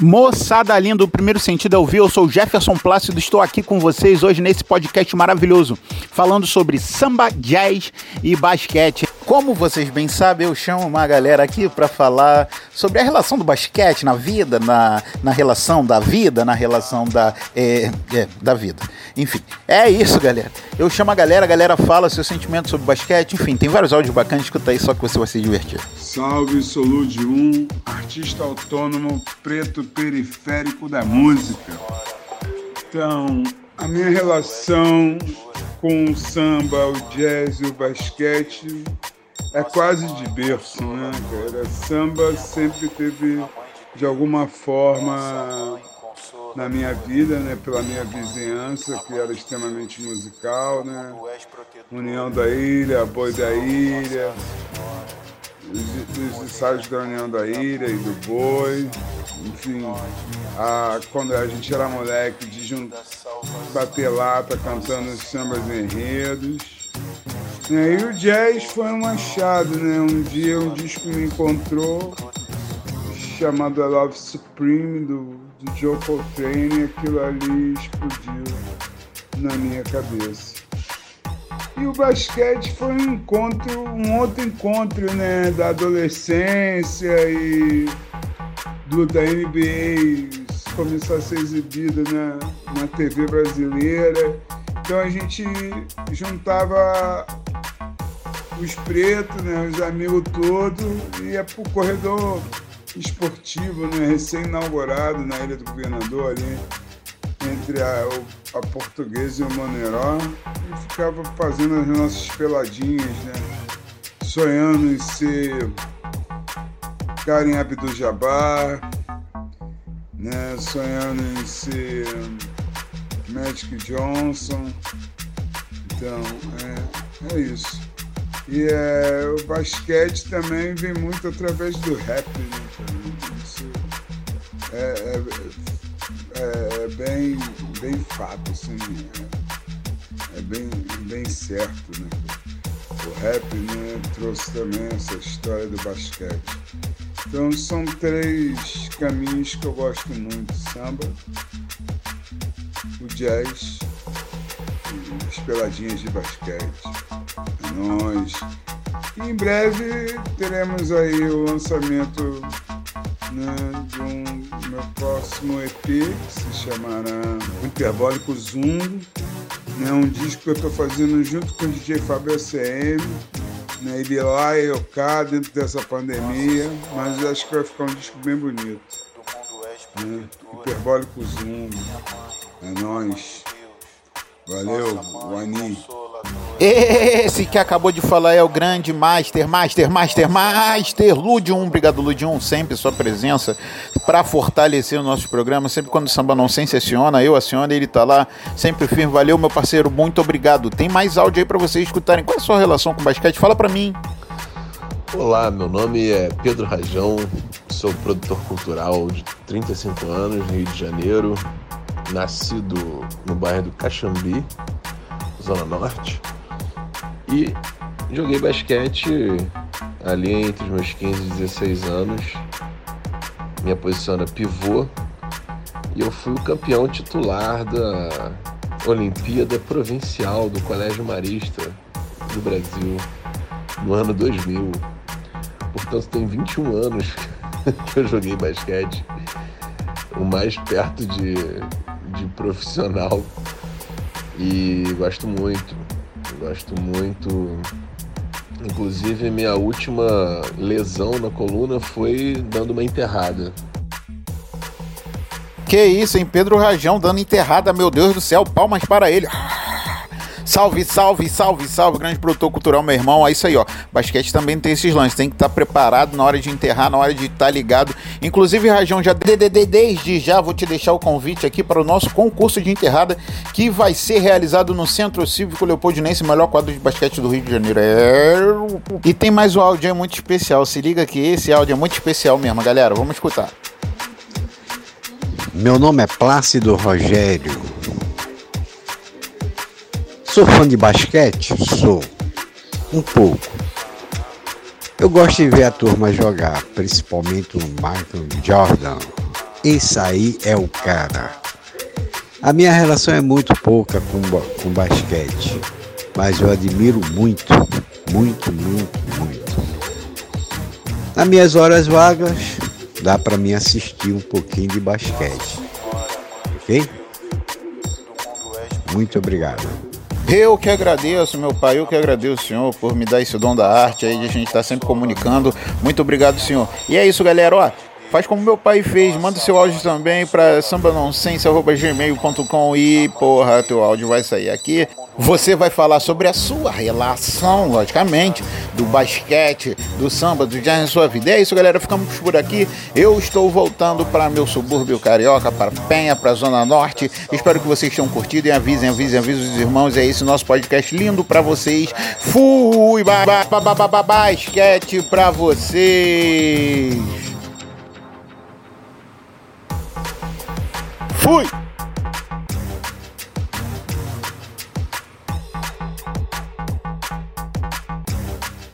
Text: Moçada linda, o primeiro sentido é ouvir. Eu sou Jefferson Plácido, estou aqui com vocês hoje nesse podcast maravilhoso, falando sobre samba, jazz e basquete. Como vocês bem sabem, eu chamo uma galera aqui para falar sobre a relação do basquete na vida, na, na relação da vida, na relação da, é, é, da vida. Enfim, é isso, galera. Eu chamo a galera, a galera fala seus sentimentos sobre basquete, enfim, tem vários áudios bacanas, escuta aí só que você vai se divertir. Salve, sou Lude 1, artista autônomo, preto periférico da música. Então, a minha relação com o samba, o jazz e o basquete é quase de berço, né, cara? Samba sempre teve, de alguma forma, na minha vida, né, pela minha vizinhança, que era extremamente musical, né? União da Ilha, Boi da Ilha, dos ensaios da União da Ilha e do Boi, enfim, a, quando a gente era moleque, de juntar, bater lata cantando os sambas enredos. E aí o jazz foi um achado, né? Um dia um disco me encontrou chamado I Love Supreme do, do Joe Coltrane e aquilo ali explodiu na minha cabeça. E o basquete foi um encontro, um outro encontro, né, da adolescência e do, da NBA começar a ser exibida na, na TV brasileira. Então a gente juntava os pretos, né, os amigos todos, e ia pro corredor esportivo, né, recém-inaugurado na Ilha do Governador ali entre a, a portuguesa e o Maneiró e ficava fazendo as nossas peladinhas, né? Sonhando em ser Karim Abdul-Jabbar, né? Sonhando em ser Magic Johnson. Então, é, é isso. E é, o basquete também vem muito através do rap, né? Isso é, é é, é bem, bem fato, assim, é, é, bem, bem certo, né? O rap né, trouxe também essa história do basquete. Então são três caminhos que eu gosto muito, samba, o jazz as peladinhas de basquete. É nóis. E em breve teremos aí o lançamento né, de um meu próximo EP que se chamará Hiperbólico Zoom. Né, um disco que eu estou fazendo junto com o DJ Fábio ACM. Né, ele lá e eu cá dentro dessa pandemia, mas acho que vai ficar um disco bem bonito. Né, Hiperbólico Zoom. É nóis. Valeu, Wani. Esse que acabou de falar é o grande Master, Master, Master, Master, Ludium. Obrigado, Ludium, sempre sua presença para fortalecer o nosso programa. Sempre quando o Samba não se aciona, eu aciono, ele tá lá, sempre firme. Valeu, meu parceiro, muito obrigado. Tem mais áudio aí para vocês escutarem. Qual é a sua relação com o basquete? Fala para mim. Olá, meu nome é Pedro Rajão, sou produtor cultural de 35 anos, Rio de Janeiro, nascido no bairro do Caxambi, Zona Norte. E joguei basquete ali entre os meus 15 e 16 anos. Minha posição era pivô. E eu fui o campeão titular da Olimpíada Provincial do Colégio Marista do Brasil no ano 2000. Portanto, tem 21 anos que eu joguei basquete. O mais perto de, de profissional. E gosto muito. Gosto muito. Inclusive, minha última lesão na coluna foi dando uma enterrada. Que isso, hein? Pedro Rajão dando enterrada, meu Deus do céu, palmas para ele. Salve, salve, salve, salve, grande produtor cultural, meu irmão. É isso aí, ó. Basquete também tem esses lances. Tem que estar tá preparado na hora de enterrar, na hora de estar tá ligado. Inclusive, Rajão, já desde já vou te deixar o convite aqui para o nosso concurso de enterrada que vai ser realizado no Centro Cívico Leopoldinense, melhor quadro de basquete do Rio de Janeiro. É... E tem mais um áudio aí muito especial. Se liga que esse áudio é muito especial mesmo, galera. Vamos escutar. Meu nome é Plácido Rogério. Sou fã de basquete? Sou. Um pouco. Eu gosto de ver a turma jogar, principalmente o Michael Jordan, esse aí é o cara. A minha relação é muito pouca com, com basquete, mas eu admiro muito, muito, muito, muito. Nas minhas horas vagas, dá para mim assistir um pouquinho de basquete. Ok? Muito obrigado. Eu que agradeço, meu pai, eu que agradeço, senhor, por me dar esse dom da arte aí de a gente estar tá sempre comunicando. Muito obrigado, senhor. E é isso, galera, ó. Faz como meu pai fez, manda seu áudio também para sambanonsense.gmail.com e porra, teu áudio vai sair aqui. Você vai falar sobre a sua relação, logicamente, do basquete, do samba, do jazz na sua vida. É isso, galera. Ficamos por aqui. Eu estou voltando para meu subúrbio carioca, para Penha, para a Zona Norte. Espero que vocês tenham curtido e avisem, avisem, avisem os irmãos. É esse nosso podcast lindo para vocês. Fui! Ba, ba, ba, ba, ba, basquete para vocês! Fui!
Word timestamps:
Moçada 0.00 0.76
linda, 0.78 1.04
o 1.04 1.08
primeiro 1.08 1.38
sentido 1.38 1.74
é 1.74 1.78
ouvir. 1.78 1.98
Eu 1.98 2.08
sou 2.08 2.28
Jefferson 2.28 2.76
Plácido, 2.76 3.18
estou 3.18 3.40
aqui 3.40 3.62
com 3.62 3.78
vocês 3.78 4.22
hoje 4.22 4.42
nesse 4.42 4.64
podcast 4.64 5.14
maravilhoso, 5.14 5.78
falando 6.10 6.46
sobre 6.46 6.78
samba, 6.78 7.30
jazz 7.30 7.92
e 8.22 8.34
basquete. 8.34 9.06
Como 9.26 9.54
vocês 9.54 9.88
bem 9.88 10.06
sabem, 10.06 10.46
eu 10.46 10.54
chamo 10.54 10.86
uma 10.86 11.06
galera 11.06 11.42
aqui 11.42 11.66
para 11.66 11.88
falar 11.88 12.46
sobre 12.74 13.00
a 13.00 13.02
relação 13.02 13.38
do 13.38 13.44
basquete 13.44 14.04
na 14.04 14.14
vida, 14.14 14.60
na, 14.60 15.02
na 15.22 15.30
relação 15.30 15.84
da 15.84 15.98
vida, 15.98 16.44
na 16.44 16.52
relação 16.52 17.06
da, 17.06 17.32
é, 17.56 17.90
é, 18.12 18.28
da 18.42 18.52
vida. 18.52 18.82
Enfim, 19.16 19.40
é 19.66 19.88
isso, 19.88 20.20
galera. 20.20 20.52
Eu 20.78 20.90
chamo 20.90 21.10
a 21.10 21.14
galera, 21.14 21.44
a 21.44 21.48
galera 21.48 21.74
fala 21.74 22.10
seus 22.10 22.26
sentimentos 22.26 22.70
sobre 22.70 22.86
basquete, 22.86 23.32
enfim, 23.32 23.56
tem 23.56 23.68
vários 23.68 23.94
áudios 23.94 24.14
bacanas, 24.14 24.44
escuta 24.44 24.72
aí 24.72 24.78
só 24.78 24.92
que 24.92 25.00
você 25.00 25.16
vai 25.16 25.26
se 25.26 25.40
divertir. 25.40 25.80
Salve, 25.96 26.62
sou 26.62 26.84
Lude 26.84 27.24
1, 27.24 27.68
artista 27.86 28.44
autônomo, 28.44 29.24
preto 29.42 29.82
periférico 29.84 30.86
da 30.86 31.02
música. 31.02 31.72
Então, 32.88 33.42
a 33.78 33.88
minha 33.88 34.10
relação 34.10 35.16
com 35.80 36.04
o 36.10 36.16
samba, 36.16 36.88
o 36.88 37.00
jazz 37.10 37.60
e 37.60 37.64
o 37.64 37.72
basquete 37.72 38.84
é 39.54 39.62
quase 39.62 40.06
de 40.14 40.28
berço, 40.30 40.84
né, 40.84 41.10
cara? 41.30 41.64
Samba 41.66 42.36
sempre 42.36 42.88
teve, 42.88 43.42
de 43.94 44.04
alguma 44.04 44.48
forma, 44.48 45.80
na 46.56 46.68
minha 46.68 46.92
vida, 46.92 47.38
né, 47.38 47.56
pela 47.64 47.82
minha 47.82 48.04
vizinhança, 48.04 48.98
que 49.06 49.14
era 49.14 49.32
extremamente 49.32 50.02
musical, 50.02 50.84
né? 50.84 51.14
União 51.90 52.30
da 52.30 52.48
Ilha, 52.48 53.06
Boi 53.06 53.32
da 53.32 53.54
Ilha, 53.54 54.32
dos 55.68 56.42
ensaios 56.42 56.88
da 56.88 56.98
União 56.98 57.30
da 57.30 57.46
Ilha 57.46 57.86
e 57.86 57.96
do 57.96 58.26
Boi, 58.26 58.90
enfim, 59.44 59.84
a, 60.58 61.00
quando 61.12 61.34
a 61.34 61.46
gente 61.46 61.72
era 61.72 61.88
moleque, 61.88 62.46
de 62.46 62.64
juntar, 62.64 63.02
bater 63.72 64.08
lata 64.08 64.56
cantando 64.58 65.10
os 65.10 65.20
sambas 65.20 65.60
enredos. 65.68 66.73
E 67.70 67.76
aí 67.76 67.96
o 67.96 68.12
jazz 68.12 68.64
foi 68.64 68.92
um 68.92 69.06
achado, 69.06 69.78
né? 69.78 69.98
Um 69.98 70.22
dia 70.22 70.58
um 70.60 70.74
disco 70.74 71.08
me 71.08 71.24
encontrou 71.24 72.14
chamado 73.38 73.80
I 73.80 73.86
Love 73.86 74.18
Supreme 74.18 75.06
do, 75.06 75.40
do 75.60 75.76
Joe 75.76 75.96
Coltrane 76.04 76.80
e 76.80 76.84
aquilo 76.84 77.24
ali 77.24 77.72
explodiu 77.72 78.44
na 79.38 79.54
minha 79.56 79.82
cabeça. 79.82 80.62
E 81.78 81.86
o 81.86 81.92
basquete 81.92 82.70
foi 82.74 82.92
um 82.92 83.14
encontro, 83.14 83.80
um 83.80 84.18
outro 84.18 84.44
encontro, 84.44 85.12
né, 85.14 85.50
da 85.52 85.70
adolescência 85.70 87.16
e 87.30 87.88
do, 88.86 89.06
da 89.06 89.22
NBA 89.22 90.44
começar 90.76 91.14
a 91.14 91.20
ser 91.20 91.38
exibida 91.38 92.02
na, 92.12 92.80
na 92.80 92.86
TV 92.88 93.26
brasileira. 93.26 94.38
Então 94.80 95.00
a 95.00 95.08
gente 95.08 95.44
juntava 96.12 97.26
os 98.60 98.74
pretos, 98.76 99.42
né, 99.42 99.70
os 99.72 99.80
amigos 99.82 100.22
todos, 100.32 100.84
e 101.20 101.32
ia 101.32 101.44
pro 101.44 101.68
corredor 101.70 102.40
esportivo, 102.96 103.86
né, 103.88 104.06
recém-inaugurado 104.06 105.18
na 105.18 105.38
Ilha 105.40 105.56
do 105.56 105.64
Governador 105.64 106.30
ali 106.30 106.58
entre 107.50 107.82
a, 107.82 108.04
a 108.54 108.60
portuguesa 108.68 109.42
e 109.42 109.46
o 109.46 109.54
Maneiró 109.54 110.18
e 110.72 110.80
ficava 110.82 111.24
fazendo 111.36 111.80
as 111.80 111.86
nossas 111.86 112.28
peladinhas, 112.36 113.04
né? 113.04 113.32
Sonhando 114.22 114.92
em 114.92 114.98
ser 114.98 115.70
Karim 117.24 117.56
Abdul-Jabbar, 117.56 118.80
né? 120.14 120.56
Sonhando 120.58 121.22
em 121.40 121.46
ser 121.46 122.06
Magic 123.28 123.76
Johnson. 123.76 124.72
Então, 125.84 126.20
é, 127.30 127.34
é 127.34 127.40
isso. 127.40 127.80
E 128.48 128.64
é, 128.64 129.26
o 129.38 129.46
basquete 129.46 130.28
também 130.28 130.74
vem 130.74 130.94
muito 130.94 131.28
através 131.28 131.76
do 131.76 131.94
rap, 131.94 132.26
né? 132.38 132.60
Isso 133.42 133.64
é, 134.72 135.16
é 135.16 135.74
é, 136.34 136.84
é 136.84 136.88
bem, 136.88 137.38
bem 137.80 138.04
fato, 138.10 138.50
assim, 138.50 138.76
é, 140.34 140.38
é, 140.38 140.42
bem, 140.42 140.68
bem 141.02 141.24
certo, 141.24 142.00
né? 142.00 142.08
O 143.06 143.20
rap 143.20 143.54
né, 143.54 144.00
trouxe 144.14 144.50
também 144.50 144.88
essa 144.94 145.14
história 145.14 145.66
do 145.66 145.76
basquete. 145.82 146.42
Então 147.26 147.52
são 147.52 147.84
três 147.84 148.88
caminhos 148.98 149.54
que 149.54 149.66
eu 149.66 149.72
gosto 149.72 150.08
muito, 150.14 150.52
samba, 150.54 151.06
o 153.00 153.06
jazz 153.08 153.78
as 155.28 155.38
peladinhas 155.40 156.00
de 156.00 156.10
basquete. 156.10 156.64
É 157.62 157.70
nóis. 157.72 158.32
E 159.16 159.30
em 159.30 159.34
breve 159.34 160.18
teremos 160.36 160.90
aí 160.92 161.22
o 161.22 161.44
lançamento 161.44 162.40
né, 163.32 163.54
de 163.88 164.00
um 164.00 164.24
meu 164.68 164.82
próximo 164.94 165.60
EP 165.60 165.82
que 165.82 166.04
se 166.28 166.52
chamará 166.52 167.20
Hiperbólico 167.64 168.34
Zoom. 168.34 169.00
Né, 169.78 169.92
um 169.92 170.08
disco 170.08 170.42
que 170.42 170.50
eu 170.50 170.54
estou 170.54 170.70
fazendo 170.70 171.22
junto 171.24 171.52
com 171.54 171.64
o 171.64 171.68
DJ 171.68 171.98
Fábio 171.98 172.34
ACM. 172.34 173.02
Né, 173.82 174.00
ele 174.00 174.20
lá 174.20 174.58
e 174.58 174.66
eu 174.66 174.82
cá 174.84 175.22
dentro 175.22 175.52
dessa 175.52 175.82
pandemia, 175.82 176.70
mas 176.94 177.24
acho 177.24 177.48
que 177.48 177.54
vai 177.54 177.64
ficar 177.64 177.84
um 177.84 177.94
disco 177.94 178.18
bem 178.24 178.36
bonito. 178.36 178.80
Né, 180.00 180.24
Hiperbólico 180.54 181.22
Zoom. 181.22 181.70
É 182.62 182.80
nóis. 182.80 183.44
Valeu, 184.46 185.00
Wani. 185.30 185.78
Esse 186.60 187.46
que 187.46 187.58
acabou 187.58 187.90
de 187.90 188.00
falar 188.00 188.34
é 188.34 188.42
o 188.42 188.48
grande 188.48 188.92
Master, 188.92 189.48
Master, 189.48 189.90
Master, 189.90 190.28
Master, 190.28 191.14
Ludium. 191.14 191.66
Obrigado, 191.66 192.00
Ludium, 192.00 192.40
sempre 192.40 192.76
sua 192.76 192.92
presença 192.92 193.56
para 194.04 194.22
fortalecer 194.22 195.00
o 195.00 195.02
nosso 195.02 195.28
programa. 195.28 195.68
Sempre 195.68 195.90
quando 195.90 196.06
o 196.06 196.10
Samba 196.10 196.34
não 196.34 196.48
se 196.48 196.60
aciona, 196.60 197.22
eu 197.22 197.34
aciono, 197.34 197.72
ele 197.72 197.86
tá 197.86 198.04
lá, 198.04 198.26
sempre 198.56 198.86
firme. 198.86 199.12
Valeu, 199.12 199.38
meu 199.38 199.50
parceiro, 199.50 199.90
muito 199.90 200.20
obrigado. 200.20 200.70
Tem 200.70 200.88
mais 200.88 201.16
áudio 201.16 201.40
aí 201.40 201.46
para 201.46 201.58
vocês 201.58 201.86
escutarem. 201.86 202.24
Qual 202.24 202.36
é 202.36 202.40
a 202.40 202.42
sua 202.42 202.58
relação 202.58 202.94
com 202.94 203.00
o 203.00 203.04
basquete? 203.04 203.38
Fala 203.38 203.56
para 203.56 203.68
mim. 203.68 203.94
Olá, 205.16 205.50
meu 205.50 205.68
nome 205.68 206.10
é 206.10 206.28
Pedro 206.42 206.66
Rajão, 206.66 207.16
sou 207.68 207.94
produtor 208.02 208.36
cultural 208.48 209.06
de 209.06 209.24
35 209.46 210.06
anos, 210.06 210.50
Rio 210.50 210.64
de 210.64 210.76
Janeiro, 210.76 211.34
nascido 212.14 213.04
no 213.26 213.34
bairro 213.34 213.64
do 213.64 213.72
Caxambi, 213.72 214.44
Zona 215.42 215.64
Norte. 215.64 216.20
E 217.28 217.52
joguei 218.14 218.38
basquete 218.38 219.36
ali 220.04 220.32
entre 220.32 220.64
os 220.64 220.70
meus 220.70 220.92
15 220.94 221.20
e 221.20 221.30
16 221.30 221.84
anos. 221.84 222.22
Minha 223.64 223.76
posição 223.76 224.14
era 224.14 224.24
pivô. 224.26 224.86
E 225.96 226.00
eu 226.00 226.10
fui 226.10 226.32
o 226.32 226.40
campeão 226.42 226.88
titular 226.88 227.64
da 227.64 228.32
Olimpíada 228.86 229.58
Provincial 229.58 230.48
do 230.48 230.60
Colégio 230.62 231.04
Marista 231.04 231.62
do 232.32 232.40
Brasil 232.40 232.96
no 233.82 233.94
ano 233.94 234.14
2000. 234.14 234.70
Portanto, 235.72 236.08
tem 236.08 236.26
21 236.26 236.76
anos 236.76 237.06
que 237.92 238.00
eu 238.00 238.06
joguei 238.06 238.36
basquete. 238.36 239.04
O 240.16 240.24
mais 240.24 240.56
perto 240.58 241.04
de, 241.06 241.34
de 242.14 242.26
profissional. 242.26 243.22
E 244.38 244.84
gosto 244.98 245.26
muito. 245.26 245.76
Gosto 246.40 246.80
muito. 246.80 247.58
Inclusive, 248.64 249.30
minha 249.30 249.54
última 249.54 250.40
lesão 250.56 251.18
na 251.18 251.30
coluna 251.30 251.78
foi 251.78 252.42
dando 252.48 252.70
uma 252.70 252.82
enterrada. 252.82 253.52
Que 255.66 255.84
isso, 255.84 256.18
hein? 256.18 256.24
Pedro 256.24 256.56
Rajão 256.56 256.98
dando 256.98 257.18
enterrada, 257.18 257.72
meu 257.72 257.90
Deus 257.90 258.14
do 258.14 258.20
céu, 258.20 258.44
palmas 258.44 258.84
para 258.84 259.10
ele. 259.10 259.26
Salve, 260.44 260.84
salve, 260.84 261.28
salve, 261.28 261.66
salve, 261.66 261.98
grande 261.98 262.18
produtor 262.18 262.50
cultural, 262.50 262.82
meu 262.82 262.94
irmão. 262.94 263.26
É 263.26 263.32
isso 263.32 263.46
aí, 263.46 263.56
ó. 263.56 263.64
Basquete 263.92 264.32
também 264.32 264.58
tem 264.58 264.72
esses 264.72 264.92
lances. 264.92 265.14
Tem 265.14 265.28
que 265.28 265.34
estar 265.34 265.48
tá 265.48 265.54
preparado 265.54 266.16
na 266.16 266.22
hora 266.22 266.38
de 266.38 266.50
enterrar, 266.50 266.90
na 266.90 266.98
hora 266.98 267.14
de 267.14 267.26
estar 267.26 267.46
tá 267.46 267.50
ligado. 267.50 267.94
Inclusive, 268.20 268.68
Rajão, 268.68 269.02
já 269.02 269.12
desde 269.12 270.20
já 270.20 270.40
vou 270.40 270.52
te 270.52 270.66
deixar 270.66 270.92
o 270.92 270.98
convite 270.98 271.46
aqui 271.46 271.62
para 271.62 271.80
o 271.80 271.84
nosso 271.84 272.10
concurso 272.10 272.60
de 272.60 272.70
enterrada 272.70 273.16
que 273.52 273.70
vai 273.70 273.94
ser 273.94 274.18
realizado 274.18 274.74
no 274.74 274.86
Centro 274.86 275.26
Cívico 275.26 275.64
Leopoldinense, 275.64 276.22
melhor 276.22 276.48
quadro 276.48 276.72
de 276.72 276.78
basquete 276.78 277.20
do 277.20 277.28
Rio 277.28 277.42
de 277.42 277.50
Janeiro. 277.50 277.80
É... 277.80 278.34
E 279.04 279.14
tem 279.14 279.30
mais 279.30 279.56
um 279.56 279.60
áudio 279.60 279.90
aí 279.90 279.96
muito 279.96 280.14
especial. 280.14 280.66
Se 280.66 280.80
liga 280.80 281.06
que 281.06 281.18
esse 281.18 281.52
áudio 281.52 281.72
é 281.72 281.76
muito 281.76 281.92
especial 281.92 282.36
mesmo, 282.36 282.62
galera. 282.62 282.94
Vamos 282.94 283.16
escutar. 283.16 283.50
Meu 285.54 285.78
nome 285.78 286.02
é 286.02 286.06
Plácido 286.06 286.74
Rogério. 286.74 287.63
Sou 290.34 290.44
fã 290.44 290.66
de 290.66 290.76
basquete? 290.76 291.54
Sou. 291.78 292.02
Um 292.92 293.00
pouco. 293.00 293.46
Eu 294.98 295.08
gosto 295.08 295.36
de 295.36 295.48
ver 295.48 295.62
a 295.62 295.70
turma 295.70 296.12
jogar, 296.12 296.60
principalmente 296.74 297.56
o 297.56 297.60
Michael 297.60 298.26
Jordan, 298.42 298.98
esse 299.62 299.96
aí 299.96 300.36
é 300.42 300.56
o 300.56 300.66
cara. 300.66 301.30
A 302.42 302.52
minha 302.52 302.72
relação 302.72 303.14
é 303.14 303.20
muito 303.20 303.54
pouca 303.62 304.00
com, 304.00 304.20
com 304.60 304.70
basquete, 304.70 305.60
mas 306.16 306.40
eu 306.40 306.50
admiro 306.50 307.00
muito, 307.12 307.54
muito, 308.10 308.50
muito, 308.52 308.98
muito. 309.20 309.62
Nas 311.14 311.28
minhas 311.28 311.54
horas 311.54 311.86
vagas, 311.86 312.56
dá 313.02 313.16
para 313.16 313.36
mim 313.36 313.52
assistir 313.52 314.10
um 314.10 314.20
pouquinho 314.20 314.66
de 314.66 314.80
basquete. 314.80 315.60
Ok? 316.56 316.90
Muito 318.92 319.16
obrigado. 319.16 319.93
Eu 320.28 320.56
que 320.56 320.70
agradeço, 320.70 321.38
meu 321.38 321.52
pai, 321.52 321.78
eu 321.78 321.86
que 321.86 321.94
agradeço, 321.94 322.46
senhor, 322.46 322.74
por 322.74 322.96
me 322.96 323.04
dar 323.04 323.20
esse 323.20 323.38
dom 323.38 323.54
da 323.54 323.68
arte 323.70 324.06
aí 324.06 324.18
de 324.18 324.24
a 324.24 324.28
gente 324.28 324.46
estar 324.46 324.60
tá 324.60 324.62
sempre 324.62 324.86
comunicando. 324.86 325.54
Muito 325.82 326.00
obrigado, 326.00 326.40
senhor. 326.40 326.66
E 326.88 326.96
é 326.96 327.06
isso, 327.06 327.22
galera, 327.22 327.54
ó. 327.54 327.70
Faz 328.14 328.26
como 328.28 328.40
meu 328.40 328.56
pai 328.56 328.80
fez, 328.80 329.16
manda 329.16 329.40
seu 329.40 329.58
áudio 329.58 329.80
também 329.80 330.24
para 330.24 330.62
sambanonsense.gmail.com 330.62 332.76
e 332.76 333.08
porra, 333.08 333.60
teu 333.64 333.82
áudio 333.82 334.06
vai 334.06 334.22
sair 334.22 334.50
aqui. 334.50 334.86
Você 335.18 335.56
vai 335.56 335.68
falar 335.68 335.98
sobre 335.98 336.28
a 336.28 336.32
sua 336.32 336.70
relação, 336.70 337.68
logicamente, 337.68 338.44
do 338.74 338.84
basquete, 338.84 339.76
do 339.98 340.08
samba, 340.08 340.46
do 340.46 340.60
jazz 340.60 340.82
na 340.82 340.86
sua 340.86 341.08
vida. 341.08 341.32
É 341.32 341.40
isso, 341.40 341.56
galera. 341.56 341.80
Ficamos 341.80 342.20
por 342.20 342.36
aqui. 342.36 342.68
Eu 342.94 343.18
estou 343.18 343.50
voltando 343.50 344.06
para 344.06 344.30
meu 344.30 344.46
subúrbio 344.46 345.00
carioca, 345.00 345.50
para 345.50 345.72
Penha, 345.88 346.14
para 346.14 346.30
a 346.30 346.34
Zona 346.34 346.64
Norte. 346.64 347.10
Espero 347.32 347.58
que 347.58 347.66
vocês 347.66 347.92
tenham 347.92 348.08
curtido 348.08 348.46
e 348.46 348.52
avisem, 348.52 348.90
avisem, 348.90 349.18
avisem 349.18 349.42
os 349.42 349.58
irmãos. 349.58 349.96
É 349.96 350.06
esse 350.06 350.22
nosso 350.22 350.46
podcast 350.46 350.96
lindo 350.96 351.24
para 351.24 351.40
vocês. 351.40 351.92
Fui! 352.20 353.02
Ba, 353.02 353.26
ba, 353.26 353.44
ba, 353.60 353.74
ba, 353.74 353.88
ba, 353.88 354.02
basquete 354.04 355.02
para 355.02 355.32
vocês! 355.32 357.33
Fui! 361.24 361.63